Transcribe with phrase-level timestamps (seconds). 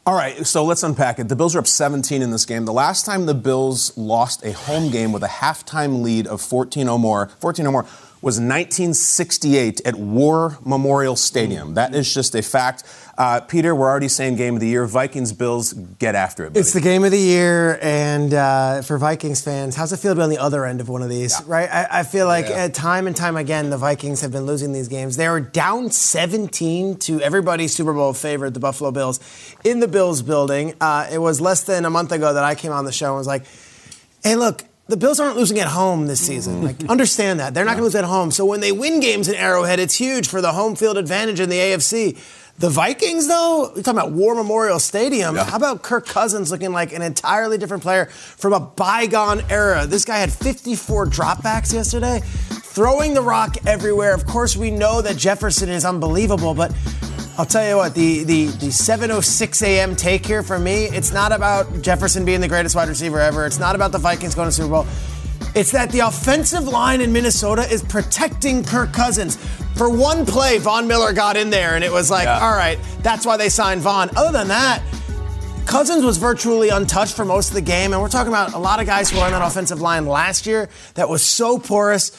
[0.07, 1.29] All right, so let's unpack it.
[1.29, 2.65] The Bills are up 17 in this game.
[2.65, 6.87] The last time the Bills lost a home game with a halftime lead of 14
[6.87, 7.87] or more, 14 or more
[8.25, 11.75] was 1968 at War Memorial Stadium.
[11.75, 12.83] That is just a fact.
[13.19, 14.87] Uh, Peter, we're already saying game of the year.
[14.87, 16.49] Vikings, Bills, get after it.
[16.49, 16.59] buddy.
[16.61, 20.15] It's the game of the year, and uh, for Vikings fans, how's it feel to
[20.15, 21.39] be on the other end of one of these?
[21.45, 21.69] Right?
[21.71, 24.87] I, I feel like uh, time and time again, the Vikings have been losing these
[24.87, 25.17] games.
[25.17, 29.19] They are down 17 to everybody's Super Bowl favorite, the Buffalo Bills,
[29.63, 30.73] in the Bills building.
[30.81, 33.17] Uh, it was less than a month ago that I came on the show and
[33.17, 33.43] was like,
[34.23, 36.63] "Hey, look." The Bills aren't losing at home this season.
[36.63, 36.91] Like, mm-hmm.
[36.91, 37.56] understand that.
[37.56, 38.29] They're not going to lose at home.
[38.29, 41.50] So when they win games in Arrowhead, it's huge for the home field advantage in
[41.50, 42.18] the AFC.
[42.57, 45.35] The Vikings, though, you're talking about War Memorial Stadium.
[45.35, 49.85] How about Kirk Cousins looking like an entirely different player from a bygone era?
[49.88, 54.14] This guy had 54 dropbacks yesterday, throwing the rock everywhere.
[54.14, 56.72] Of course, we know that Jefferson is unbelievable, but
[57.37, 59.93] I'll tell you what, the, the, the 7.06 a.m.
[59.97, 63.46] take here for me, it's not about Jefferson being the greatest wide receiver ever.
[63.46, 64.87] It's not about the Vikings going to Super Bowl.
[65.53, 69.35] It's that the offensive line in Minnesota is protecting Kirk Cousins.
[69.76, 73.26] For one play, Von Miller got in there, and it was like, all right, that's
[73.26, 74.09] why they signed Von.
[74.16, 74.81] Other than that,
[75.66, 78.79] Cousins was virtually untouched for most of the game, and we're talking about a lot
[78.79, 82.11] of guys who were on that offensive line last year that was so porous.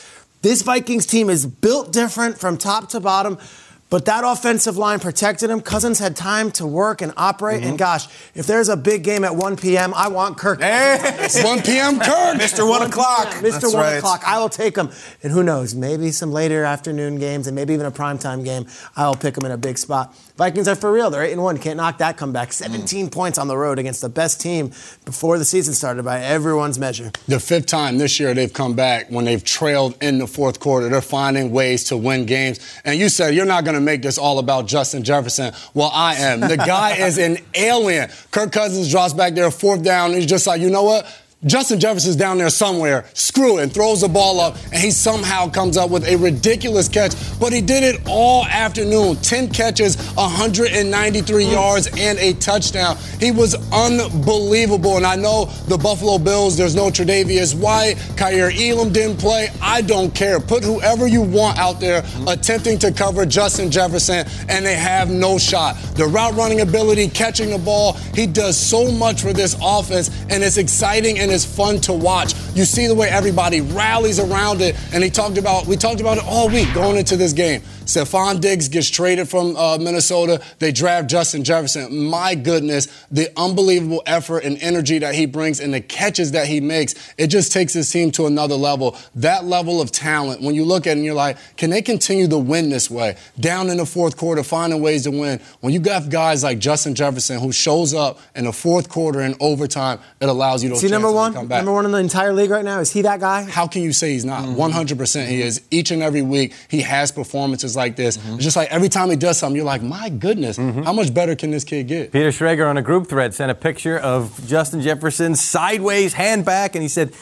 [0.42, 3.38] This Vikings team is built different from top to bottom.
[3.88, 5.60] But that offensive line protected him.
[5.60, 7.60] Cousins had time to work and operate.
[7.60, 7.70] Mm-hmm.
[7.70, 10.60] And gosh, if there's a big game at 1 p.m., I want Kirk.
[10.60, 10.98] Hey,
[11.42, 11.98] 1 p.m.
[12.00, 12.68] Kirk, Mr.
[12.68, 13.28] 1 o'clock.
[13.28, 13.42] Mr.
[13.42, 13.92] That's 1 right.
[13.98, 14.22] o'clock.
[14.26, 14.90] I will take him.
[15.22, 18.66] And who knows, maybe some later afternoon games and maybe even a primetime game.
[18.96, 20.12] I'll pick him in a big spot.
[20.36, 21.08] Vikings are for real.
[21.08, 21.58] They're 8 and 1.
[21.58, 22.52] Can't knock that comeback.
[22.52, 24.70] 17 points on the road against the best team
[25.06, 27.10] before the season started by everyone's measure.
[27.26, 30.90] The fifth time this year they've come back when they've trailed in the fourth quarter.
[30.90, 32.60] They're finding ways to win games.
[32.84, 35.54] And you said you're not going to make this all about Justin Jefferson.
[35.72, 36.40] Well, I am.
[36.40, 38.10] The guy is an alien.
[38.30, 40.12] Kirk Cousins drops back there, fourth down.
[40.12, 41.06] He's just like, you know what?
[41.46, 45.48] Justin Jefferson's down there somewhere, screw it, and throws the ball up, and he somehow
[45.48, 47.14] comes up with a ridiculous catch.
[47.38, 52.96] But he did it all afternoon 10 catches, 193 yards, and a touchdown.
[53.20, 54.96] He was unbelievable.
[54.96, 59.48] And I know the Buffalo Bills, there's no Tre'Davious White, Kaiir Elam didn't play.
[59.62, 60.40] I don't care.
[60.40, 65.38] Put whoever you want out there attempting to cover Justin Jefferson, and they have no
[65.38, 65.76] shot.
[65.94, 70.42] The route running ability, catching the ball, he does so much for this offense, and
[70.42, 72.34] it's exciting and fun to watch.
[72.54, 76.18] You see the way everybody rallies around it, and he talked about we talked about
[76.18, 77.62] it all week going into this game.
[77.86, 80.42] Stefon Diggs gets traded from uh, Minnesota.
[80.58, 82.06] They draft Justin Jefferson.
[82.08, 86.60] My goodness, the unbelievable effort and energy that he brings and the catches that he
[86.60, 88.96] makes, it just takes his team to another level.
[89.14, 92.26] That level of talent, when you look at it and you're like, can they continue
[92.26, 93.16] to win this way?
[93.38, 95.40] Down in the fourth quarter, finding ways to win.
[95.60, 99.36] When you got guys like Justin Jefferson who shows up in the fourth quarter and
[99.38, 101.32] overtime, it allows you those Is he number to one?
[101.32, 101.58] come back.
[101.58, 102.80] Number one in the entire league right now?
[102.80, 103.44] Is he that guy?
[103.44, 104.42] How can you say he's not?
[104.42, 104.60] Mm-hmm.
[104.60, 105.62] 100% he is.
[105.70, 108.16] Each and every week, he has performances like this.
[108.16, 108.34] Mm-hmm.
[108.34, 111.36] It's just like every time he does something, you're like, my goodness, how much better
[111.36, 112.12] can this kid get?
[112.12, 116.74] Peter Schrager on a group thread sent a picture of Justin Jefferson sideways, hand back,
[116.74, 117.12] and he said,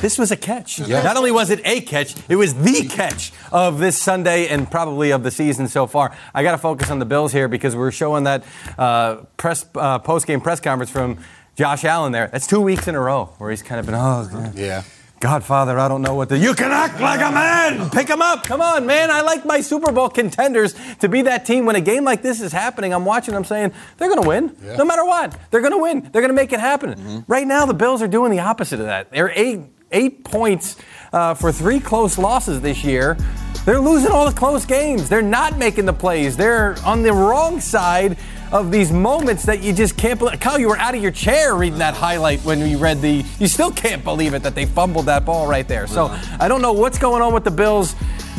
[0.00, 0.80] this was a catch.
[0.80, 5.10] Not only was it a catch, it was the catch of this Sunday and probably
[5.10, 6.16] of the season so far.
[6.34, 8.44] I got to focus on the Bills here because we're showing that
[8.78, 11.18] uh, press uh, post-game press conference from
[11.56, 12.28] Josh Allen there.
[12.28, 14.52] That's two weeks in a row where he's kind of been, oh, man.
[14.56, 14.82] Yeah.
[15.22, 16.36] Godfather, I don't know what to.
[16.36, 17.90] You can act like a man.
[17.90, 18.42] Pick him up.
[18.42, 19.08] Come on, man.
[19.08, 21.64] I like my Super Bowl contenders to be that team.
[21.64, 23.36] When a game like this is happening, I'm watching.
[23.36, 25.38] I'm saying they're going to win, no matter what.
[25.52, 26.00] They're going to win.
[26.10, 27.24] They're going to make it happen.
[27.28, 29.12] Right now, the Bills are doing the opposite of that.
[29.12, 29.60] They're eight
[29.92, 30.76] eight points
[31.12, 33.16] uh, for three close losses this year.
[33.64, 35.08] They're losing all the close games.
[35.08, 36.36] They're not making the plays.
[36.36, 38.18] They're on the wrong side
[38.52, 40.38] of these moments that you just can't believe.
[40.38, 43.24] Kyle, you were out of your chair reading that highlight when you read the.
[43.38, 45.86] You still can't believe it that they fumbled that ball right there.
[45.86, 47.94] So I don't know what's going on with the Bills.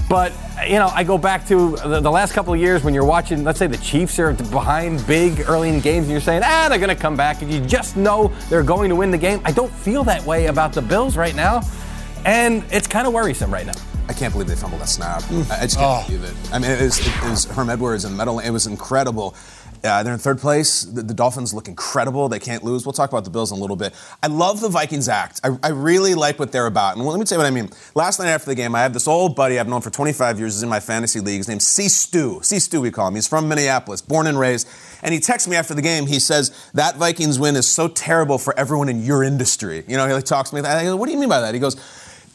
[0.09, 0.33] But
[0.67, 3.43] you know, I go back to the, the last couple of years when you're watching.
[3.43, 6.77] Let's say the Chiefs are behind big early in games, and you're saying, "Ah, they're
[6.77, 9.41] going to come back," and you just know they're going to win the game.
[9.43, 11.61] I don't feel that way about the Bills right now,
[12.25, 13.73] and it's kind of worrisome right now.
[14.09, 15.23] I can't believe they fumbled that snap.
[15.49, 16.35] I I just can't believe it.
[16.51, 18.39] I mean, it was, it was Herm Edwards and Metal.
[18.39, 19.35] It was incredible.
[19.83, 20.83] Uh, they're in third place.
[20.83, 22.29] The, the Dolphins look incredible.
[22.29, 22.85] They can't lose.
[22.85, 23.93] We'll talk about the Bills in a little bit.
[24.21, 25.41] I love the Vikings act.
[25.43, 26.95] I, I really like what they're about.
[26.95, 27.69] And let me tell you what I mean.
[27.93, 30.55] Last night after the game, I have this old buddy I've known for 25 years.
[30.55, 31.37] He's in my fantasy league.
[31.37, 31.89] His name's C.
[31.89, 32.39] Stu.
[32.43, 32.59] C.
[32.59, 33.15] Stu, we call him.
[33.15, 34.69] He's from Minneapolis, born and raised.
[35.01, 36.07] And he texts me after the game.
[36.07, 39.83] He says, That Vikings win is so terrible for everyone in your industry.
[39.87, 40.61] You know, he like, talks to me.
[40.61, 41.53] I go, What do you mean by that?
[41.53, 41.75] He goes,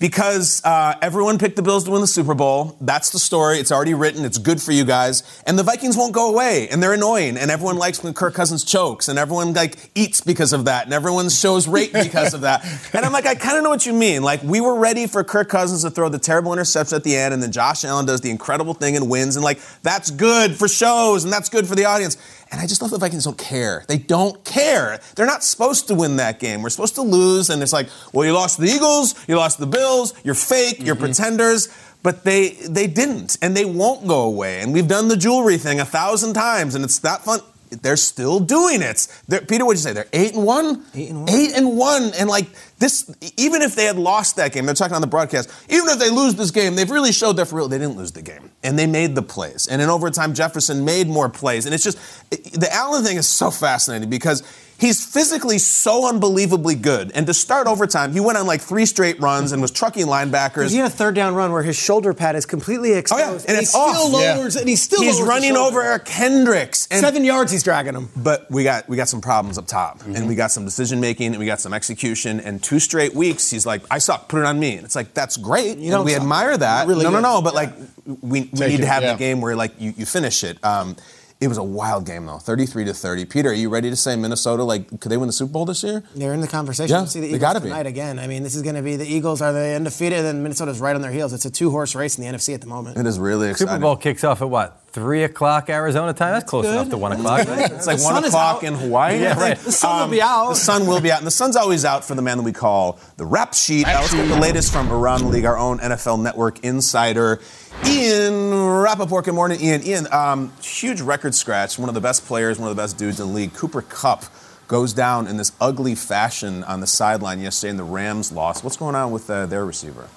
[0.01, 2.77] because uh, everyone picked the Bills to win the Super Bowl.
[2.81, 3.59] That's the story.
[3.59, 4.25] It's already written.
[4.25, 5.23] It's good for you guys.
[5.47, 6.69] And the Vikings won't go away.
[6.69, 7.37] And they're annoying.
[7.37, 9.09] And everyone likes when Kirk Cousins chokes.
[9.09, 10.85] And everyone like eats because of that.
[10.85, 12.65] And everyone shows rate because of that.
[12.99, 14.23] And I'm like, I kind of know what you mean.
[14.23, 17.35] Like we were ready for Kirk Cousins to throw the terrible interception at the end,
[17.35, 19.37] and then Josh Allen does the incredible thing and wins.
[19.37, 22.17] And like that's good for shows, and that's good for the audience.
[22.51, 23.85] And I just love the Vikings don't care.
[23.89, 25.01] They don't care.
[25.15, 26.63] They're not supposed to win that game.
[26.63, 27.51] We're supposed to lose.
[27.51, 29.88] And it's like, well, you lost to the Eagles, you lost to the Bills,
[30.25, 31.05] you're fake, you're mm-hmm.
[31.05, 31.69] pretenders.
[32.03, 34.61] But they they didn't, and they won't go away.
[34.61, 37.41] And we've done the jewelry thing a thousand times, and it's not fun.
[37.71, 39.07] They're still doing it.
[39.27, 39.93] They're, Peter, what'd you say?
[39.93, 40.85] They're eight and one.
[40.95, 41.29] Eight and one.
[41.29, 42.47] Eight and one, and like
[42.79, 43.15] this.
[43.37, 45.51] Even if they had lost that game, they're talking on the broadcast.
[45.69, 47.69] Even if they lose this game, they've really showed they're for real.
[47.69, 49.67] They didn't lose the game, and they made the plays.
[49.67, 51.67] And in overtime, Jefferson made more plays.
[51.67, 51.99] And it's just
[52.31, 54.43] the Allen thing is so fascinating because
[54.79, 57.11] He's physically so unbelievably good.
[57.13, 60.71] And to start overtime, he went on like three straight runs and was trucking linebackers.
[60.71, 63.23] He had a third down run where his shoulder pad is completely exposed.
[63.23, 63.45] Oh, yeah.
[63.49, 64.13] And he it's still off.
[64.13, 64.61] lowers, Yeah.
[64.61, 66.87] and he still He's lowers his running over Eric Kendricks.
[66.93, 68.09] And Seven yards he's dragging him.
[68.17, 71.29] But we got we got some problems up top, and we got some decision making,
[71.33, 72.39] and we got some execution.
[72.39, 74.29] And two straight weeks, he's like, "I suck.
[74.29, 75.79] Put it on me." And it's like that's great.
[75.79, 76.23] You don't we suck.
[76.23, 76.87] admire that.
[76.87, 77.23] Really no, no, good.
[77.23, 77.43] no.
[77.43, 77.73] But like,
[78.07, 79.15] we, we need it, to have yeah.
[79.15, 80.63] the game where like you, you finish it.
[80.65, 80.95] Um,
[81.41, 83.25] it was a wild game though, 33 to 30.
[83.27, 84.65] Peter, are you ready to say Minnesota?
[84.65, 86.03] Like, could they win the Super Bowl this year?
[86.17, 86.97] They're in the conversation.
[86.97, 87.69] Yeah, see the they Eagles gotta be.
[87.69, 88.19] tonight again.
[88.19, 90.97] I mean, this is going to be the Eagles are they undefeated, and Minnesota's right
[90.97, 91.33] on their heels.
[91.33, 92.97] It's a two-horse race in the NFC at the moment.
[92.97, 93.69] It is really exciting.
[93.75, 94.83] Super Bowl kicks off at what?
[94.91, 96.33] Three o'clock Arizona time.
[96.33, 97.47] That's close enough to one o'clock.
[97.47, 99.21] It's like one o'clock in Hawaii.
[99.21, 99.57] Yeah, right.
[99.59, 100.49] The sun will um, be out.
[100.49, 102.53] The sun will be out, and the sun's always out for the man that we
[102.53, 103.87] call the rap sheet.
[103.87, 105.45] Let's get the latest from around the league.
[105.45, 107.41] Our own NFL Network insider,
[107.87, 108.51] Ian
[108.89, 109.25] Rappaport.
[109.25, 109.83] Good morning, Ian.
[109.83, 111.79] Ian, um, huge record scratch.
[111.79, 113.53] One of the best players, one of the best dudes in the league.
[113.53, 114.25] Cooper Kupp
[114.67, 118.65] goes down in this ugly fashion on the sideline yesterday, and the Rams lost.
[118.65, 120.09] What's going on with uh, their receiver?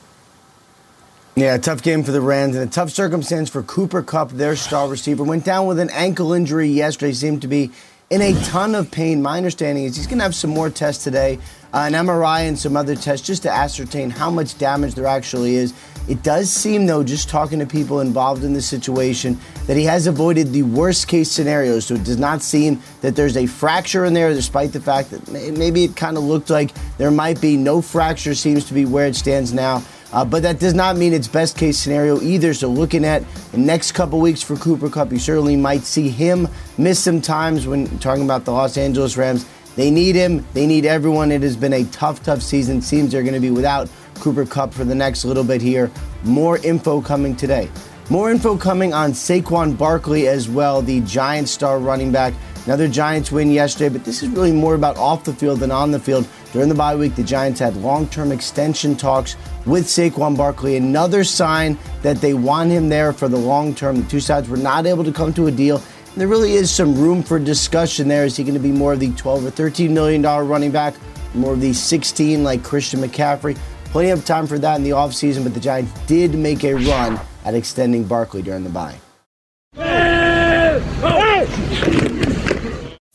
[1.35, 4.87] Yeah, tough game for the Rams and a tough circumstance for Cooper Kupp, their star
[4.87, 5.25] receiver.
[5.25, 7.71] Went down with an ankle injury yesterday, seemed to be
[8.09, 9.21] in a ton of pain.
[9.21, 11.39] My understanding is he's going to have some more tests today,
[11.73, 15.73] an MRI and some other tests just to ascertain how much damage there actually is.
[16.07, 19.37] It does seem, though, just talking to people involved in the situation,
[19.67, 21.79] that he has avoided the worst case scenario.
[21.79, 25.27] So it does not seem that there's a fracture in there, despite the fact that
[25.29, 27.55] maybe it kind of looked like there might be.
[27.55, 29.83] No fracture seems to be where it stands now.
[30.11, 32.53] Uh, but that does not mean it's best case scenario either.
[32.53, 36.49] So looking at the next couple weeks for Cooper Kupp, you certainly might see him
[36.77, 39.45] miss some times when talking about the Los Angeles Rams.
[39.75, 40.45] They need him.
[40.53, 41.31] They need everyone.
[41.31, 42.81] It has been a tough, tough season.
[42.81, 45.89] Seems they're going to be without Cooper Kupp for the next little bit here.
[46.23, 47.69] More info coming today.
[48.09, 52.33] More info coming on Saquon Barkley as well, the Giants star running back.
[52.65, 55.91] Another Giants win yesterday, but this is really more about off the field than on
[55.91, 56.27] the field.
[56.51, 60.75] During the bye week, the Giants had long term extension talks with Saquon Barkley.
[60.75, 64.01] Another sign that they want him there for the long term.
[64.01, 65.81] The two sides were not able to come to a deal.
[66.15, 68.25] There really is some room for discussion there.
[68.25, 70.93] Is he going to be more of the 12 or 13 million dollar running back,
[71.33, 73.57] more of the 16 like Christian McCaffrey?
[73.85, 77.19] Plenty of time for that in the offseason, but the Giants did make a run
[77.45, 78.97] at extending Barkley during the bye.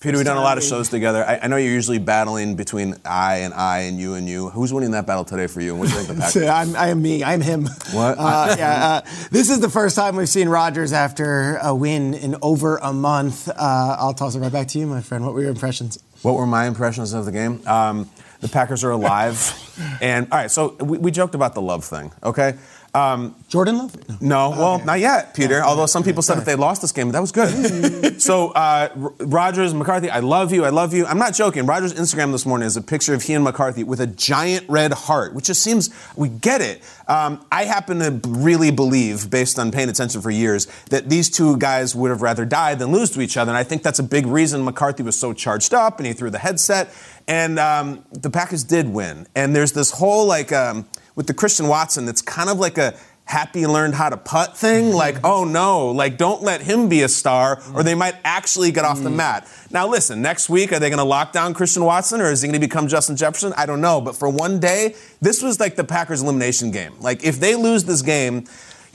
[0.07, 1.25] Peter, we've done a lot of shows together.
[1.25, 4.51] I, I know you're usually battling between I and I and you and you.
[4.51, 5.73] Who's winning that battle today for you?
[5.73, 6.49] And what do you think the Packers?
[6.49, 7.25] I'm, I am me.
[7.25, 7.65] I'm him.
[7.91, 8.17] What?
[8.17, 9.01] Uh, yeah, uh,
[9.33, 13.49] this is the first time we've seen Rodgers after a win in over a month.
[13.49, 15.25] Uh, I'll toss it right back to you, my friend.
[15.25, 15.99] What were your impressions?
[16.23, 17.67] What were my impressions of the game?
[17.67, 18.09] Um,
[18.41, 19.55] the Packers are alive.
[20.01, 22.55] and all right, so we, we joked about the love thing, okay?
[22.97, 24.23] Um, Jordan Love?
[24.23, 25.63] no, well, not yet, Peter.
[25.63, 28.23] Although some people said that they lost this game, that was good.
[28.23, 28.89] so, uh,
[29.19, 31.05] Rodgers, McCarthy, I love you, I love you.
[31.05, 31.67] I'm not joking.
[31.67, 34.95] Rodgers' Instagram this morning is a picture of he and McCarthy with a giant red
[34.95, 36.83] heart, which just seems, we get it.
[37.07, 41.59] Um, I happen to really believe, based on paying attention for years, that these two
[41.59, 43.51] guys would have rather died than lose to each other.
[43.51, 46.31] And I think that's a big reason McCarthy was so charged up and he threw
[46.31, 46.93] the headset.
[47.29, 49.27] And um, the Packers did win.
[49.35, 50.87] And there's this whole, like, um,
[51.17, 52.95] with the Christian Watson, that's kind of like a
[53.25, 54.87] happy learned how to putt thing.
[54.87, 54.97] Mm-hmm.
[54.97, 58.85] Like, oh no, like don't let him be a star, or they might actually get
[58.85, 59.17] off the mm-hmm.
[59.17, 59.49] mat.
[59.71, 62.49] Now, listen, next week, are they going to lock down Christian Watson, or is he
[62.49, 63.53] going to become Justin Jefferson?
[63.57, 64.01] I don't know.
[64.01, 66.95] But for one day, this was like the Packers' elimination game.
[67.01, 68.45] Like, if they lose this game,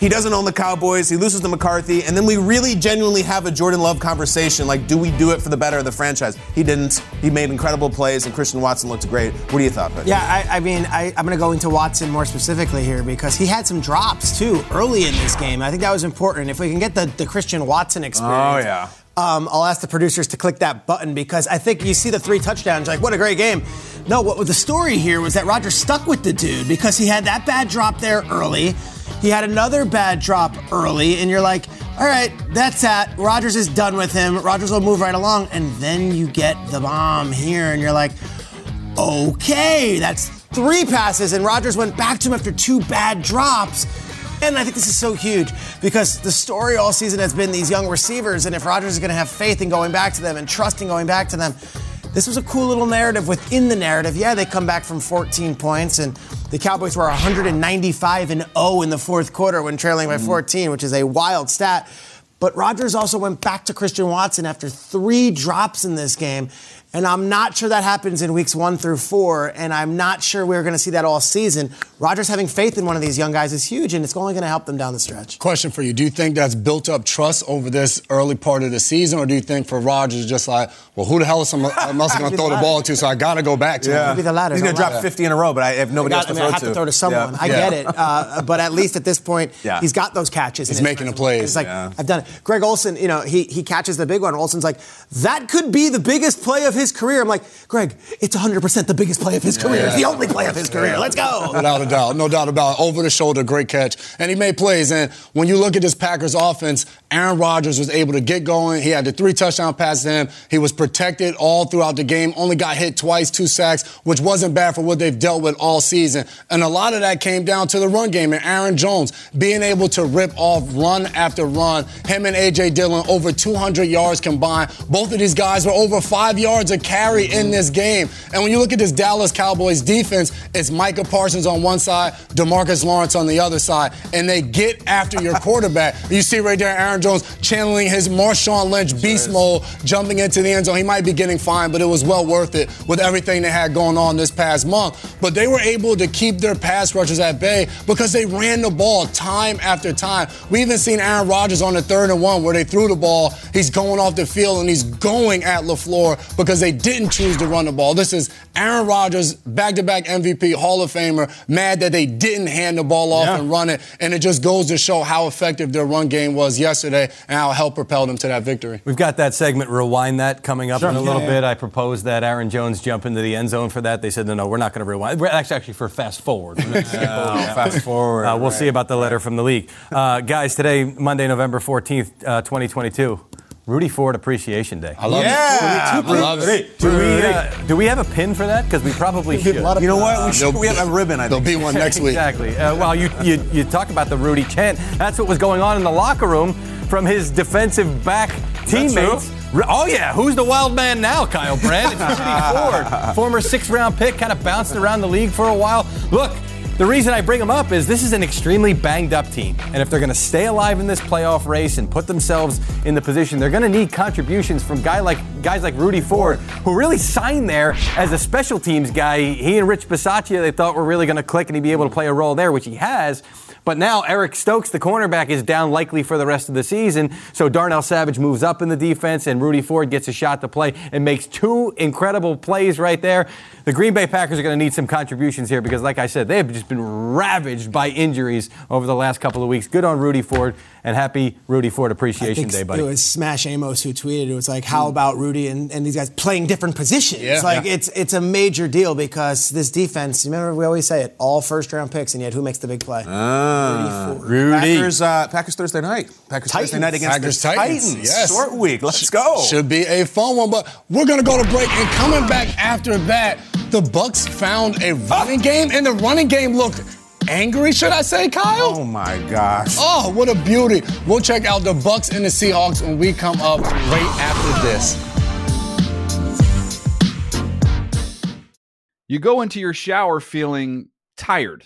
[0.01, 1.07] he doesn't own the Cowboys.
[1.09, 4.65] He loses to McCarthy, and then we really genuinely have a Jordan Love conversation.
[4.65, 6.35] Like, do we do it for the better of the franchise?
[6.55, 6.97] He didn't.
[7.21, 9.31] He made incredible plays, and Christian Watson looked great.
[9.31, 9.93] What do you thought?
[9.93, 10.09] Buddy?
[10.09, 13.35] Yeah, I, I mean, I, I'm going to go into Watson more specifically here because
[13.35, 15.61] he had some drops too early in this game.
[15.61, 16.49] I think that was important.
[16.49, 18.35] If we can get the, the Christian Watson experience.
[18.35, 18.89] Oh, yeah.
[19.17, 22.19] Um, I'll ask the producers to click that button because I think you see the
[22.19, 23.61] three touchdowns, you're like, what a great game.
[24.07, 27.05] No, what was the story here was that Roger stuck with the dude because he
[27.07, 28.73] had that bad drop there early.
[29.21, 31.67] He had another bad drop early, and you're like,
[31.99, 33.15] all right, that's that.
[33.17, 34.39] Rodgers is done with him.
[34.39, 35.47] Rodgers will move right along.
[35.51, 38.11] And then you get the bomb here, and you're like,
[38.97, 43.85] okay, that's three passes, and Rodgers went back to him after two bad drops.
[44.41, 45.51] And I think this is so huge
[45.81, 49.09] because the story all season has been these young receivers, and if Rodgers is going
[49.09, 51.53] to have faith in going back to them and trusting going back to them,
[52.13, 54.17] this was a cool little narrative within the narrative.
[54.17, 56.15] Yeah, they come back from 14 points, and
[56.49, 60.25] the Cowboys were 195 and 0 in the fourth quarter when trailing by mm-hmm.
[60.25, 61.89] 14, which is a wild stat.
[62.41, 66.49] But Rodgers also went back to Christian Watson after three drops in this game.
[66.93, 70.45] And I'm not sure that happens in weeks one through four, and I'm not sure
[70.45, 71.71] we're going to see that all season.
[71.99, 74.41] Rodgers having faith in one of these young guys is huge, and it's only going
[74.41, 75.39] to help them down the stretch.
[75.39, 78.71] Question for you: Do you think that's built up trust over this early part of
[78.71, 81.53] the season, or do you think for Rodgers, just like, well, who the hell is
[81.53, 82.95] I'm else going to throw the ball to?
[82.97, 84.09] So I got to go back to Yeah.
[84.11, 84.17] him.
[84.17, 84.55] Maybe the latter.
[84.55, 85.01] He's going to drop lie.
[85.01, 86.47] 50 in a row, but I have nobody I, else got, to I, mean, throw
[86.49, 86.67] I have to.
[86.67, 87.33] to throw to someone.
[87.35, 87.37] Yeah.
[87.39, 87.69] I Yeah.
[87.69, 89.79] get it, uh, but at least at this point, Yeah.
[89.79, 90.67] he's got those catches.
[90.67, 91.17] He's making the resume.
[91.23, 91.43] plays.
[91.43, 91.91] It's like Yeah.
[91.97, 92.25] I've done it.
[92.43, 94.35] Greg Olsen, you know, he he catches the big one.
[94.35, 94.77] Olsen's like,
[95.21, 97.21] that could be the biggest play of his career.
[97.21, 99.87] I'm like, Greg, it's 100% the biggest play of his career.
[99.87, 100.97] It's the only play of his career.
[100.97, 101.49] Let's go.
[101.53, 102.15] Without a doubt.
[102.15, 102.81] No doubt about it.
[102.81, 103.97] Over the shoulder, great catch.
[104.19, 104.89] And he made plays.
[104.93, 108.81] And when you look at this Packers offense, Aaron Rodgers was able to get going.
[108.81, 110.29] He had the three touchdown passes to him.
[110.49, 112.33] He was protected all throughout the game.
[112.37, 115.81] Only got hit twice, two sacks, which wasn't bad for what they've dealt with all
[115.81, 116.25] season.
[116.49, 119.61] And a lot of that came down to the run game and Aaron Jones being
[119.61, 121.85] able to rip off run after run.
[122.05, 122.71] Him and A.J.
[122.71, 124.71] Dillon over 200 yards combined.
[124.89, 128.09] Both of these guys were over five yards a carry in this game.
[128.33, 132.13] And when you look at this Dallas Cowboys defense, it's Micah Parsons on one side,
[132.35, 135.95] Demarcus Lawrence on the other side, and they get after your quarterback.
[136.09, 140.51] You see right there Aaron Jones channeling his Marshawn Lynch beast mode, jumping into the
[140.51, 140.77] end zone.
[140.77, 143.73] He might be getting fined, but it was well worth it with everything they had
[143.73, 145.17] going on this past month.
[145.21, 148.69] But they were able to keep their pass rushers at bay because they ran the
[148.69, 150.29] ball time after time.
[150.49, 153.31] We even seen Aaron Rodgers on the third and one where they threw the ball.
[153.53, 157.45] He's going off the field and he's going at LaFleur because they didn't choose to
[157.47, 157.93] run the ball.
[157.93, 162.83] This is Aaron Rodgers, back-to-back MVP, Hall of Famer, mad that they didn't hand the
[162.83, 163.39] ball off Yeah.
[163.39, 163.81] and run it.
[163.99, 167.51] And it just goes to show how effective their run game was yesterday and how
[167.51, 168.81] it helped propel them to that victory.
[168.85, 170.89] We've got that segment, Rewind That, coming up Sure.
[170.89, 171.43] in a little Yeah, bit.
[171.43, 174.01] I proposed that Aaron Jones jump into the end zone for that.
[174.01, 175.19] They said, no, no, we're not going to rewind.
[175.19, 176.57] We're actually, actually for fast forward.
[176.59, 177.55] We're gonna skip over that.
[177.55, 178.59] fast forward, Uh, we'll right.
[178.59, 179.69] see about the letter from the league.
[179.91, 183.19] Uh, guys, today, Monday, November 14th, uh, 2022,
[183.67, 184.95] Rudy Ford Appreciation Day.
[184.97, 186.05] I love Yeah, it.
[186.05, 186.79] I love it.
[186.79, 188.65] Do we, uh, do we have a pin for that?
[188.65, 189.55] Because we probably should.
[189.55, 190.25] You know what?
[190.25, 192.09] We, should, we have a ribbon, I There'll be one next week.
[192.09, 192.57] Exactly.
[192.57, 194.79] Uh, well, you, you, you talk about the Rudy chant.
[194.97, 196.53] That's what was going on in the locker room
[196.87, 198.29] from his defensive back
[198.65, 199.31] teammates.
[199.67, 200.11] Oh, yeah.
[200.13, 201.93] Who's the wild man now, Kyle Brandt?
[201.93, 205.53] It's Rudy Ford, former six round pick, kind of bounced around the league for a
[205.55, 205.85] while.
[206.11, 206.31] Look,
[206.77, 209.55] the reason I bring them up is this is an extremely banged up team.
[209.67, 212.95] And if they're going to stay alive in this playoff race and put themselves in
[212.95, 216.75] the position, they're going to need contributions from guy like, guys like Rudy Ford, who
[216.75, 219.21] really signed there as a special teams guy.
[219.33, 221.87] He and Rich Bisaccia, they thought were really going to click and he'd be able
[221.87, 223.21] to play a role there, which he has.
[223.63, 227.11] But now Eric Stokes, the cornerback, is down likely for the rest of the season.
[227.31, 230.47] So Darnell Savage moves up in the defense, and Rudy Ford gets a shot to
[230.47, 233.27] play and makes two incredible plays right there.
[233.65, 236.27] The Green Bay Packers are going to need some contributions here because, like I said,
[236.27, 239.67] they have just been ravaged by injuries over the last couple of weeks.
[239.67, 242.81] Good on Rudy Ford, and happy Rudy Ford Appreciation think Day, it buddy.
[242.81, 244.27] was Smash Amos who tweeted.
[244.29, 247.41] It was like, "How about Rudy and, and these guys playing different positions?" Yeah.
[247.43, 247.73] like Yeah.
[247.73, 250.25] it's it's a major deal because this defense.
[250.25, 252.79] Remember, we always say it: all first round picks, and yet who makes the big
[252.79, 253.03] play?
[253.07, 253.50] Ah.
[253.51, 254.15] Ah.
[254.19, 254.75] Rudy.
[254.77, 256.09] Packers, uh, Packers Thursday night.
[256.29, 258.07] Packers Thursday night against Packers the Titans, Titans.
[258.07, 258.29] yes.
[258.29, 258.81] Short week.
[258.81, 259.41] Let's go.
[259.49, 262.97] Should be a fun one, but we're gonna go to break and coming back after
[262.97, 263.39] that,
[263.71, 266.81] the Bucks found a running game, and the running game looked
[267.29, 268.75] angry, should I say, Kyle?
[268.77, 269.75] Oh my gosh.
[269.79, 270.81] Oh, what a beauty.
[271.07, 274.97] We'll check out the Bucks and the Seahawks when we come up right after this.
[279.07, 280.87] You go into your shower feeling
[281.17, 281.65] tired,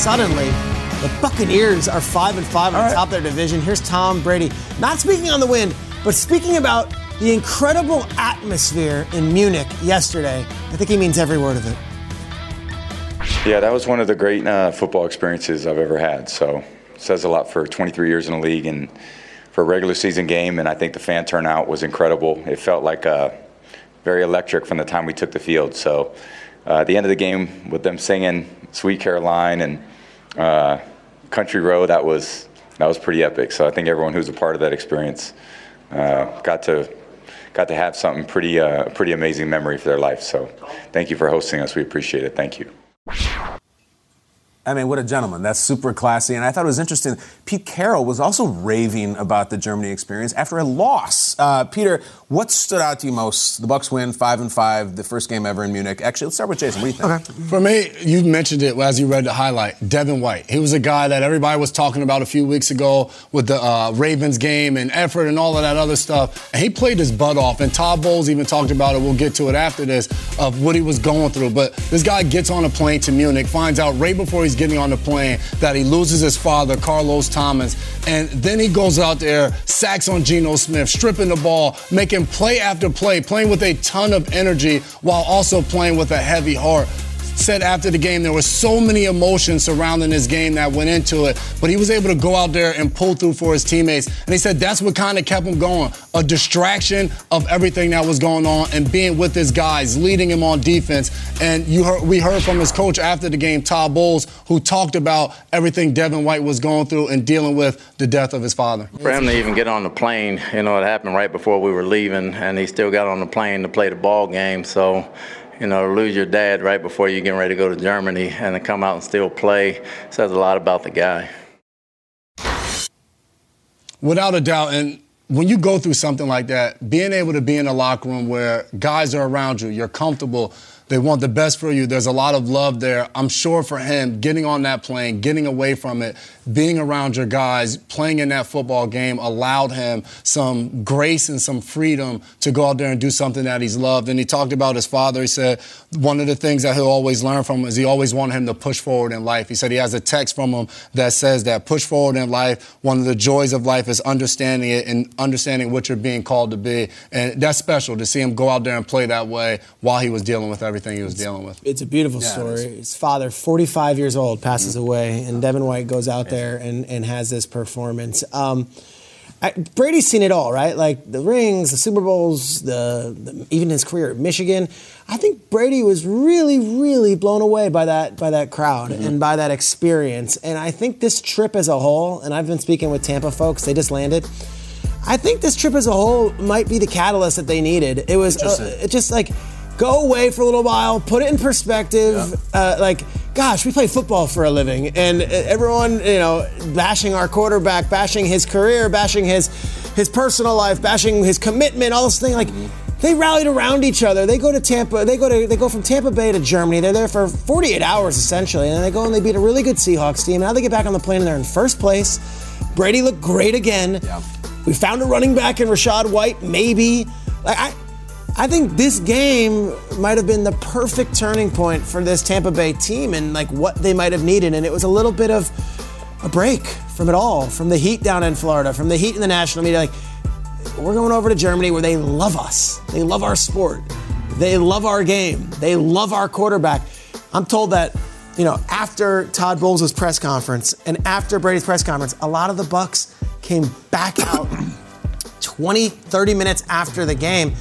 [0.00, 0.46] Suddenly,
[1.02, 3.60] the Buccaneers are five and five on top of their division.
[3.60, 9.30] Here's Tom Brady, not speaking on the win, but speaking about the incredible atmosphere in
[9.30, 10.40] Munich yesterday.
[10.40, 11.76] I think he means every word of it.
[13.46, 16.30] Yeah, that was one of the great uh, football experiences I've ever had.
[16.30, 18.88] So it says a lot for 23 years in the league and
[19.52, 20.58] for a regular season game.
[20.58, 22.42] And I think the fan turnout was incredible.
[22.46, 23.32] It felt like uh,
[24.04, 25.74] very electric from the time we took the field.
[25.74, 26.14] So
[26.66, 29.82] uh, at the end of the game, with them singing "Sweet Caroline" and
[30.36, 30.78] uh,
[31.30, 33.52] "Country Road," that was that was pretty epic.
[33.52, 35.34] So I think everyone who was a part of that experience
[35.90, 36.88] uh, got to
[37.52, 40.20] got to have something pretty uh, pretty amazing memory for their life.
[40.22, 40.46] So
[40.92, 41.74] thank you for hosting us.
[41.74, 42.36] We appreciate it.
[42.36, 42.70] Thank you.
[44.70, 45.42] I mean, what a gentleman.
[45.42, 46.36] That's super classy.
[46.36, 47.16] And I thought it was interesting.
[47.44, 51.34] Pete Carroll was also raving about the Germany experience after a loss.
[51.40, 53.60] Uh, Peter, what stood out to you most?
[53.60, 56.00] The Bucks win five and five, the first game ever in Munich.
[56.00, 56.82] Actually, let's start with Jason.
[56.82, 57.48] What do you think?
[57.48, 59.74] For me, you mentioned it as you read the highlight.
[59.88, 60.48] Devin White.
[60.48, 63.60] He was a guy that everybody was talking about a few weeks ago with the
[63.60, 66.48] uh, Ravens game and effort and all of that other stuff.
[66.54, 67.60] And he played his butt off.
[67.60, 69.00] And Todd Bowles even talked about it.
[69.00, 70.06] We'll get to it after this
[70.38, 71.50] of what he was going through.
[71.50, 74.76] But this guy gets on a plane to Munich, finds out right before he's getting
[74.76, 77.74] on the plane that he loses his father, Carlos Thomas.
[78.06, 82.60] And then he goes out there, sacks on Geno Smith, stripping the ball, making play
[82.60, 86.86] after play, playing with a ton of energy while also playing with a heavy heart
[87.40, 91.24] said after the game there were so many emotions surrounding this game that went into
[91.26, 94.06] it, but he was able to go out there and pull through for his teammates.
[94.06, 98.04] And he said that's what kind of kept him going a distraction of everything that
[98.04, 101.10] was going on and being with his guys, leading him on defense.
[101.40, 104.96] And you heard, we heard from his coach after the game, Todd Bowles, who talked
[104.96, 108.90] about everything Devin White was going through and dealing with the death of his father.
[109.00, 111.70] For him to even get on the plane, you know, it happened right before we
[111.70, 114.64] were leaving, and he still got on the plane to play the ball game.
[114.64, 115.08] So,
[115.60, 118.54] you know, lose your dad right before you're getting ready to go to Germany and
[118.54, 121.28] to come out and still play says a lot about the guy.
[124.00, 124.72] Without a doubt.
[124.72, 128.08] And when you go through something like that, being able to be in a locker
[128.08, 130.54] room where guys are around you, you're comfortable,
[130.90, 131.86] they want the best for you.
[131.86, 133.08] There's a lot of love there.
[133.14, 136.16] I'm sure for him, getting on that plane, getting away from it,
[136.52, 141.60] being around your guys, playing in that football game allowed him some grace and some
[141.60, 144.08] freedom to go out there and do something that he's loved.
[144.08, 145.20] And he talked about his father.
[145.20, 145.60] He said
[145.96, 148.54] one of the things that he'll always learn from is he always wanted him to
[148.54, 149.48] push forward in life.
[149.48, 152.76] He said he has a text from him that says that push forward in life.
[152.82, 156.50] One of the joys of life is understanding it and understanding what you're being called
[156.50, 156.88] to be.
[157.12, 160.10] And that's special to see him go out there and play that way while he
[160.10, 161.60] was dealing with everything he was dealing with.
[161.64, 162.76] It's a beautiful Yeah, story.
[162.76, 164.82] His father, 45 years old, passes Mm-hmm.
[164.84, 168.22] away, and Devin White goes out there and, and has this performance.
[168.32, 168.68] Um,
[169.42, 170.76] I, Brady's seen it all, right?
[170.76, 174.68] Like the rings, the Super Bowls, the, the even his career at Michigan.
[175.08, 179.06] I think Brady was really, really blown away by that by that crowd Mm-hmm.
[179.06, 180.36] and by that experience.
[180.38, 183.64] And I think this trip as a whole, and I've been speaking with Tampa folks,
[183.64, 184.24] they just landed.
[185.06, 188.04] I think this trip as a whole might be the catalyst that they needed.
[188.10, 189.30] It was uh, it just like
[189.80, 192.38] go away for a little while, put it in perspective.
[192.52, 193.02] Uh, like,
[193.34, 198.26] gosh, we play football for a living, and everyone, you know, bashing our quarterback, bashing
[198.26, 199.48] his career, bashing his
[199.96, 202.34] his personal life, bashing his commitment, all this thing.
[202.34, 202.48] Like,
[203.00, 204.26] they rallied around each other.
[204.26, 205.06] They go to Tampa.
[205.06, 206.80] They go to they go from Tampa Bay to Germany.
[206.80, 209.62] They're there for 48 hours essentially, and then they go and they beat a really
[209.62, 210.42] good Seahawks team.
[210.42, 212.20] Now they get back on the plane and they're in first place.
[212.76, 214.00] Brady looked great again.
[214.66, 217.06] We found a running back in Rachaad White, maybe.
[217.42, 217.72] Like I,
[218.40, 222.72] I think this game might have been the perfect turning point for this Tampa Bay
[222.72, 224.54] team and like what they might have needed.
[224.54, 225.50] And it was a little bit of
[226.24, 229.20] a break from it all, from the heat down in Florida, from the heat in
[229.20, 229.80] the national media.
[229.80, 229.90] Like
[230.78, 232.78] we're going over to Germany where they love us.
[232.94, 233.82] They love our sport.
[234.38, 235.50] They love our game.
[235.60, 236.80] They love our quarterback.
[237.34, 237.94] I'm told that,
[238.38, 242.56] you know, after Todd Bowles' press conference and after Brady's press conference, a lot of
[242.56, 244.48] the Bucks came back out
[245.42, 247.54] 20, 30 minutes after the game,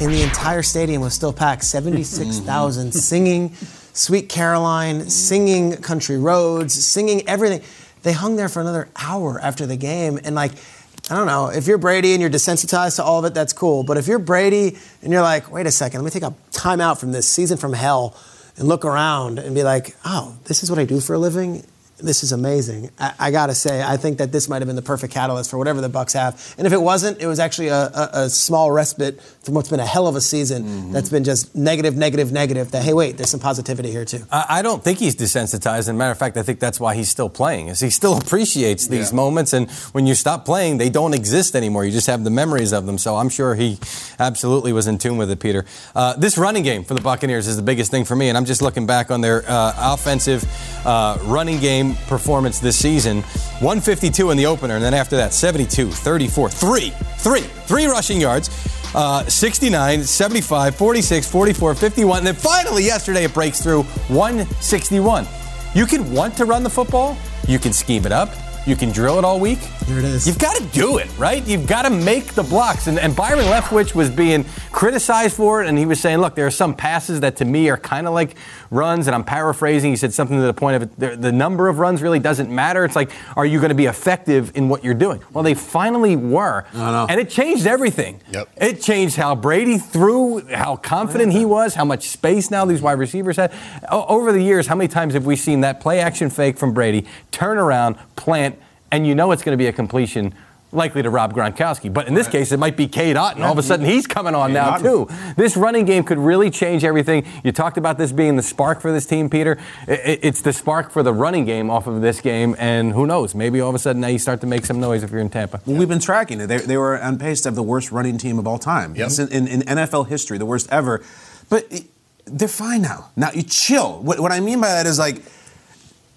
[0.00, 3.54] and the entire stadium was still packed 76,000 singing
[3.94, 7.62] Sweet Caroline, singing Country Roads, singing everything.
[8.02, 10.52] They hung there for another hour after the game, and like,
[11.10, 11.48] I don't know.
[11.48, 13.82] If you're Brady and you're desensitized to all of it, that's cool.
[13.82, 16.80] But if you're Brady and you're like, wait a second, let me take a time
[16.80, 18.16] out from this season from hell
[18.56, 21.64] and look around and be like, oh, this is what I do for a living
[22.02, 22.90] this is amazing.
[22.98, 25.50] I, I got to say, I think that this might have been the perfect catalyst
[25.50, 26.54] for whatever the Bucks have.
[26.58, 29.80] And if it wasn't, it was actually a, a, a small respite from what's been
[29.80, 30.92] a hell of a season mm-hmm.
[30.92, 32.70] that's been just negative, negative, negative.
[32.70, 34.24] That hey, wait, there's some positivity here too.
[34.30, 35.78] I, I don't think he's desensitized.
[35.78, 37.68] As a matter of fact, I think that's why he's still playing.
[37.68, 39.16] Is he still appreciates these yeah.
[39.16, 41.84] moments, and when you stop playing, they don't exist anymore.
[41.84, 42.98] You just have the memories of them.
[42.98, 43.78] So I'm sure he
[44.18, 45.64] absolutely was in tune with it, Peter.
[45.94, 48.44] Uh, this running game for the Buccaneers is the biggest thing for me, and I'm
[48.44, 50.44] just looking back on their uh, offensive
[50.86, 53.22] uh, running game performance this season
[53.62, 58.50] 152 in the opener, and then after that, 72, 34, 3, 3, 3 rushing yards.
[58.94, 65.26] Uh, 69, 75, 46, 44, 51, and then finally yesterday it breaks through 161.
[65.74, 67.16] You can want to run the football,
[67.48, 68.28] you can scheme it up,
[68.66, 69.58] you can drill it all week.
[69.58, 70.26] Here it is.
[70.26, 71.44] You've got to do it, right?
[71.46, 72.86] You've got to make the blocks.
[72.86, 76.46] And, and Byron Leftwich was being criticized for it, and he was saying, look, there
[76.46, 78.36] are some passes that to me are kind of like
[78.70, 79.90] runs, and I'm paraphrasing.
[79.90, 82.50] He said something to the point of it, the, the number of runs really doesn't
[82.50, 82.84] matter.
[82.84, 85.22] It's like, are you going to be effective in what you're doing?
[85.32, 86.64] Well, they finally were.
[87.10, 88.20] And it changed everything.
[88.30, 88.48] Yep.
[88.56, 92.98] It changed how Brady threw, how confident he was, how much space now these wide
[92.98, 93.52] receivers had.
[93.90, 96.72] O- over the years, how many times have we seen that play action fake from
[96.72, 98.51] Brady turn around, plant,
[98.92, 100.34] and you know it's going to be a completion
[100.72, 101.92] likely to Rob Gronkowski.
[101.92, 103.44] But in this case, it might be Cade Otton.
[103.44, 105.08] All of a sudden, he's coming on now, too.
[105.36, 107.26] This running game could really change everything.
[107.44, 109.58] You talked about this being the spark for this team, Peter.
[109.86, 113.34] It's the spark for the running game off of this game, and who knows?
[113.34, 115.30] Maybe all of a sudden now you start to make some noise if you're in
[115.30, 115.60] Tampa.
[115.66, 116.46] Well, we've been tracking it.
[116.46, 118.96] They, they were on pace to have the worst running team of all time.
[118.96, 119.10] Yep.
[119.18, 121.04] In, in, in, NFL history, the worst ever.
[121.50, 121.70] But
[122.24, 123.10] they're fine now.
[123.16, 124.00] Now, you chill.
[124.02, 125.16] What, what I mean by that is like,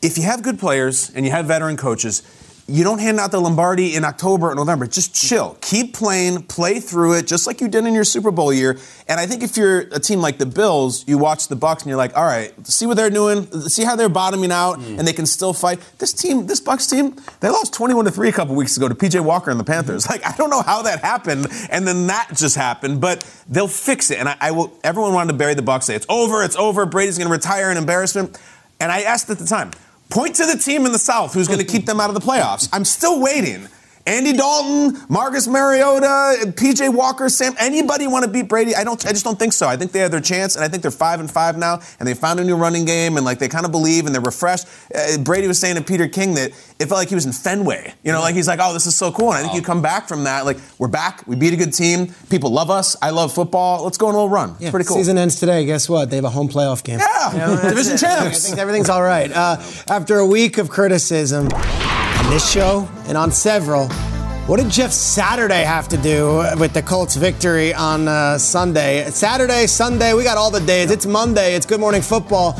[0.02, 2.22] if you have good players and you have veteran coaches,
[2.68, 4.88] you don't hand out the Lombardi in October or November.
[4.88, 5.56] Just chill.
[5.62, 8.80] Keep playing, play through it, just like you did in your Super Bowl year.
[9.08, 11.90] And I think if you're a team like the Bills, you watch the Bucks and
[11.90, 14.98] you're like, all right, see what they're doing, see how they're bottoming out, mm.
[14.98, 15.80] and they can still fight.
[16.00, 18.96] This team, this Bucks team, they lost 21 to three a couple weeks ago to
[18.96, 20.04] PJ Walker and the Panthers.
[20.04, 20.06] Mm-hmm.
[20.16, 24.12] Like I don't know how that happened, and then that just happened, but they'll fix
[24.12, 24.18] it.
[24.18, 24.72] And I, I will.
[24.82, 26.86] Everyone wanted to bury the Bucks, say it's over, it's over.
[26.86, 28.40] Brady's going to retire in embarrassment.
[28.80, 29.72] And I asked at the time,
[30.10, 32.22] Point to the team in the South who's going to keep them out of the
[32.22, 32.70] playoffs.
[32.72, 33.68] I'm still waiting.
[34.08, 38.76] Andy Dalton, Marcus Mariota, PJ Walker, Sam, anybody want to beat Brady?
[38.76, 39.68] I don't I just don't think so.
[39.68, 42.08] I think they have their chance and I think they're 5 and 5 now and
[42.08, 44.68] they found a new running game and like they kind of believe and they're refreshed.
[44.94, 47.96] Uh, Brady was saying to Peter King that it felt like he was in Fenway.
[48.04, 49.82] You know, like he's like, "Oh, this is so cool." And I think you come
[49.82, 51.26] back from that like we're back.
[51.26, 52.14] We beat a good team.
[52.30, 52.96] People love us.
[53.02, 53.84] I love football.
[53.86, 54.50] Let's go on a little run.
[54.60, 54.98] Yeah, it's pretty cool.
[54.98, 55.66] Season ends today.
[55.66, 56.10] Guess what?
[56.12, 57.00] They have a home playoff game.
[57.00, 57.32] Yeah.
[57.32, 57.98] You know, Division it.
[58.02, 58.46] champs.
[58.46, 59.32] I think everything's all right.
[59.32, 59.58] Uh,
[59.90, 61.48] after a week of criticism
[62.26, 63.88] on this show and on several,
[64.48, 69.08] what did Jeff Saturday have to do with the Colts' victory on uh, Sunday?
[69.12, 70.90] Saturday, Sunday, we got all the days.
[70.90, 71.54] It's Monday.
[71.54, 72.54] It's Good Morning Football.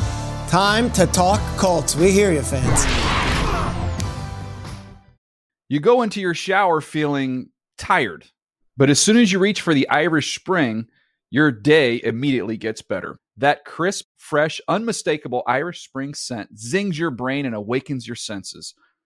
[0.46, 1.96] Time to talk Colts.
[1.96, 2.84] We hear you, fans.
[5.68, 8.26] You go into your shower feeling tired,
[8.76, 10.86] but as soon as you reach for the Irish Spring,
[11.28, 13.18] your day immediately gets better.
[13.36, 18.74] That crisp, fresh, unmistakable Irish Spring scent zings your brain and awakens your senses.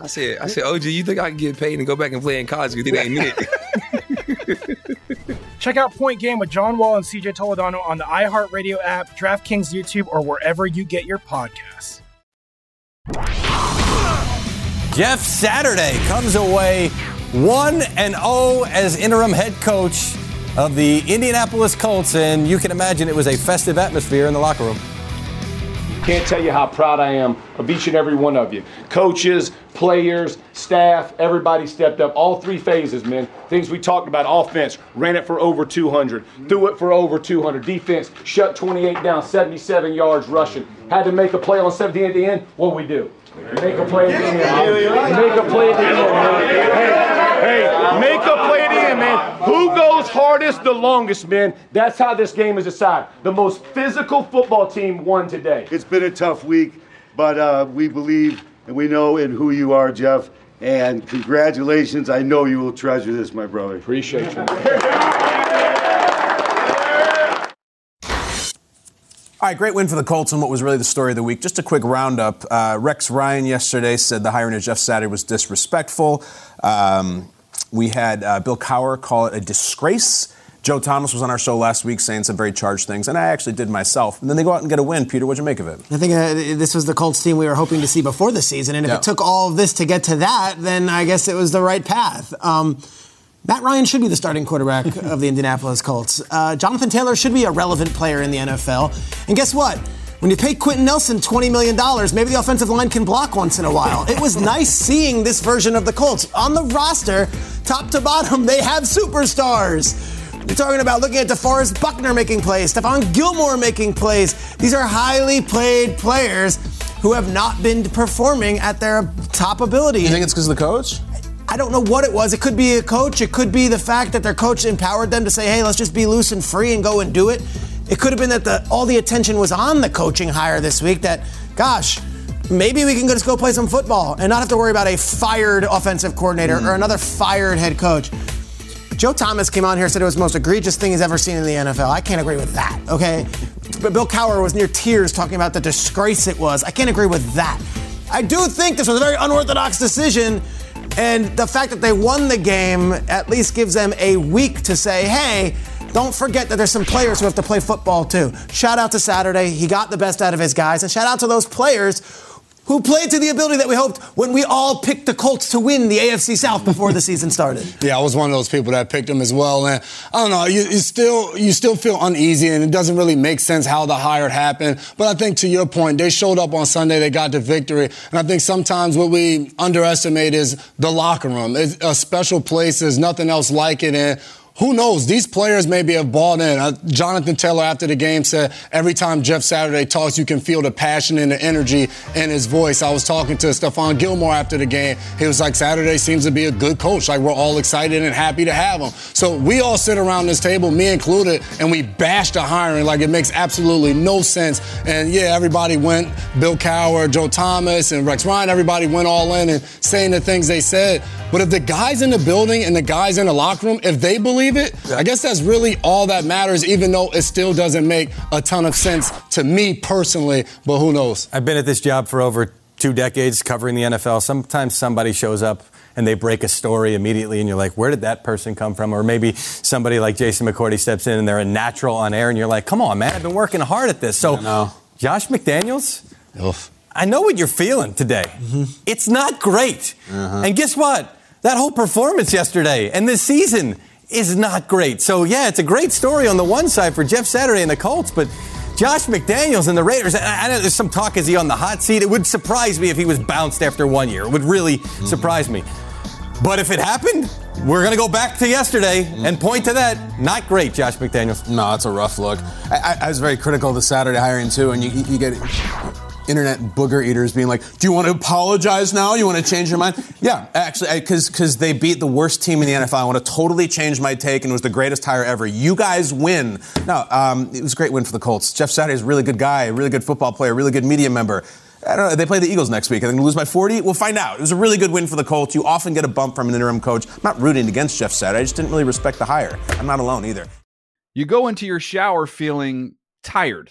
[0.00, 2.22] I said, I said, OG, you think I can get paid and go back and
[2.22, 2.74] play in college?
[2.74, 3.48] You think they ain't it?
[5.58, 9.72] Check out Point Game with John Wall and CJ Toledano on the iHeartRadio app, DraftKings
[9.72, 12.00] YouTube, or wherever you get your podcasts.
[14.94, 16.88] Jeff Saturday comes away
[17.32, 20.14] 1 and 0 as interim head coach
[20.56, 24.38] of the Indianapolis Colts, and you can imagine it was a festive atmosphere in the
[24.38, 24.78] locker room.
[26.04, 28.62] Can't tell you how proud I am of each and every one of you.
[28.90, 32.12] Coaches, players, staff, everybody stepped up.
[32.14, 33.26] All three phases, man.
[33.48, 37.64] Things we talked about offense, ran it for over 200, threw it for over 200.
[37.64, 40.66] Defense, shut 28 down, 77 yards rushing.
[40.90, 42.42] Had to make a play on 17 at the end.
[42.56, 43.10] What we do?
[43.54, 45.16] Make a play at the end.
[45.16, 46.72] Make a play at the end.
[46.74, 49.42] Hey, hey, make a play at end, man.
[49.42, 51.54] Who goes hardest the longest, man?
[51.72, 53.08] That's how this game is decided.
[53.22, 55.66] The most physical football team won today.
[55.70, 56.74] It's been a tough week,
[57.16, 60.30] but uh, we believe and we know in who you are, Jeff.
[60.60, 62.08] And congratulations.
[62.08, 63.76] I know you will treasure this, my brother.
[63.76, 64.46] Appreciate you.
[69.44, 71.22] All right, great win for the Colts and what was really the story of the
[71.22, 71.42] week.
[71.42, 72.46] Just a quick roundup.
[72.50, 76.24] Uh, Rex Ryan yesterday said the hiring of Jeff Saturday was disrespectful.
[76.62, 77.28] Um,
[77.74, 80.28] we had uh, Bill Cowher call it a disgrace.
[80.62, 83.24] Joe Thomas was on our show last week saying some very charged things, and I
[83.26, 84.22] actually did myself.
[84.22, 85.04] And then they go out and get a win.
[85.04, 85.78] Peter, what'd you make of it?
[85.92, 88.40] I think uh, this was the Colts team we were hoping to see before the
[88.40, 88.96] season, and if Yeah.
[88.96, 91.60] it took all of this to get to that, then I guess it was the
[91.60, 92.32] right path.
[92.42, 92.78] Um,
[93.46, 96.22] Matt Ryan should be the starting quarterback of the Indianapolis Colts.
[96.30, 98.94] Uh, Jonathan Taylor should be a relevant player in the NFL.
[99.28, 99.78] And guess what?
[100.20, 101.76] When you pay Quenton Nelson $20 million,
[102.14, 104.08] maybe the offensive line can block once in a while.
[104.08, 106.32] It was nice seeing this version of the Colts.
[106.32, 107.28] On the roster,
[107.64, 110.12] top to bottom, they have superstars.
[110.46, 114.56] You're talking about looking at DeForest Buckner making plays, Stephon Gilmore making plays.
[114.56, 116.58] These are highly played players
[117.02, 120.00] who have not been performing at their top ability.
[120.00, 121.00] You think it's because of the coach?
[121.48, 122.32] I don't know what it was.
[122.32, 123.20] It could be a coach.
[123.20, 125.92] It could be the fact that their coach empowered them to say, "Hey, let's just
[125.92, 127.42] be loose and free and go and do it."
[127.88, 130.80] It could have been that the, all the attention was on the coaching hire this
[130.80, 131.02] week.
[131.02, 131.20] That,
[131.54, 132.00] gosh,
[132.50, 134.96] maybe we can just go play some football and not have to worry about a
[134.96, 136.74] fired offensive coordinator or mm.
[136.74, 138.10] another fired head coach.
[138.96, 141.18] Joe Thomas came on here and said it was the most egregious thing he's ever
[141.18, 141.90] seen in the NFL.
[141.90, 143.26] I can't agree with that, okay?
[143.82, 146.62] But Bill Cowher was near tears talking about the disgrace it was.
[146.62, 147.60] I can't agree with that.
[148.10, 150.40] I do think this was a very unorthodox decision,
[150.96, 154.76] and the fact that they won the game at least gives them a week to
[154.76, 155.56] say, hey,
[155.94, 158.32] don't forget that there's some players who have to play football too.
[158.50, 159.50] Shout out to Saturday.
[159.50, 160.82] He got the best out of his guys.
[160.82, 162.02] And shout out to those players
[162.64, 165.60] who played to the ability that we hoped when we all picked the Colts to
[165.60, 167.64] win the AFC South before the season started.
[167.84, 169.66] Yeah, I was one of those people that picked him as well.
[169.66, 173.14] And I don't know, you, you still you still feel uneasy, and it doesn't really
[173.14, 174.80] make sense how the hire happened.
[174.96, 177.84] But I think to your point, they showed up on Sunday, they got the victory,
[177.84, 181.54] and I think sometimes what we underestimate is the locker room.
[181.56, 182.78] It's a special place.
[182.80, 184.20] There's nothing else like it, and.
[184.58, 185.08] Who knows?
[185.08, 186.60] These players maybe have bought in.
[186.60, 190.62] Uh, Jonathan Taylor after the game said every time Jeff Saturday talks, you can feel
[190.62, 192.80] the passion and the energy in his voice.
[192.80, 194.96] I was talking to Stephon Gilmore after the game.
[195.18, 197.08] He was like, Saturday seems to be a good coach.
[197.08, 198.90] Like, we're all excited and happy to have him.
[198.90, 203.00] So we all sit around this table, me included, and we bash the hiring like
[203.00, 204.60] it makes absolutely no sense.
[204.86, 209.48] And yeah, everybody went, Bill Cowher, Joe Thomas, and Rex Ryan, everybody went all in
[209.48, 211.02] and saying the things they said.
[211.32, 214.00] But if the guys in the building and the guys in the locker room, if
[214.00, 217.86] they believe it, I guess that's really all that matters, even though it still doesn't
[217.86, 220.44] make a ton of sense to me personally.
[220.66, 221.28] But who knows?
[221.32, 224.22] I've been at this job for over two decades covering the NFL.
[224.22, 225.62] Sometimes somebody shows up
[225.96, 228.92] and they break a story immediately, and you're like, where did that person come from?
[228.92, 232.36] Or maybe somebody like Jason McCourty steps in and they're a natural on air, and
[232.36, 234.16] you're like, come on, man, I've been working hard at this.
[234.16, 234.36] So,
[234.98, 236.02] Josh McDaniels,
[236.92, 238.24] I know what you're feeling today.
[238.86, 239.94] It's not great.
[240.10, 241.16] And guess what?
[241.42, 243.76] That whole performance yesterday and this season
[244.14, 245.02] is not great.
[245.02, 247.76] So, yeah, it's a great story on the one side for Jeff Saturday and the
[247.76, 248.28] Colts, but
[248.76, 251.54] Josh McDaniels and the Raiders, I I know there's some talk, is he on the
[251.54, 252.02] hot seat?
[252.02, 254.22] It would surprise me if he was bounced after one year.
[254.22, 255.62] It would really surprise me.
[256.42, 257.30] But if it happened,
[257.64, 260.20] we're going to go back to yesterday and point to that.
[260.20, 261.48] Not great, Josh McDaniels.
[261.48, 262.40] No, it's a rough look.
[262.70, 265.34] I, I, was very critical of the Saturday hiring too, and you you get
[266.28, 269.14] internet booger eaters being like, "Do you want to apologize now?
[269.14, 272.62] You want to change your mind?" Yeah, actually, because because they beat the worst team
[272.62, 272.94] in the NFL.
[272.94, 275.46] I want to totally change my take, and it was the greatest hire ever.
[275.46, 276.60] You guys win.
[276.86, 278.52] No, um, it was a great win for the Colts.
[278.52, 280.84] Jeff Saturday is a really good guy, a really good football player, a really good
[280.84, 281.44] media member.
[281.86, 282.16] I don't know.
[282.16, 283.02] They play the Eagles next week.
[283.02, 283.82] Are they going to lose by 40?
[283.82, 284.38] We'll find out.
[284.38, 285.54] It was a really good win for the Colts.
[285.54, 287.06] You often get a bump from an interim coach.
[287.06, 288.40] I'm not rooting against Jeff Saturday.
[288.40, 289.58] I just didn't really respect the hire.
[289.70, 290.46] I'm not alone either.
[291.14, 293.70] You go into your shower feeling tired,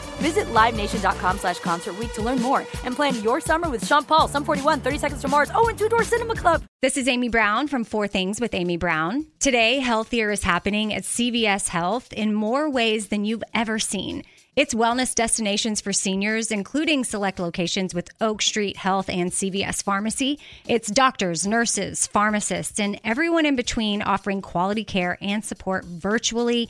[0.21, 4.45] Visit LiveNation.com slash Concert to learn more and plan your summer with Sean Paul, Sum
[4.45, 6.63] 41, 30 Seconds to Mars, oh, and Two Door Cinema Club.
[6.83, 9.25] This is Amy Brown from Four Things with Amy Brown.
[9.39, 14.23] Today, healthier is happening at CVS Health in more ways than you've ever seen.
[14.55, 20.39] It's wellness destinations for seniors, including select locations with Oak Street Health and CVS Pharmacy.
[20.67, 26.69] It's doctors, nurses, pharmacists, and everyone in between offering quality care and support virtually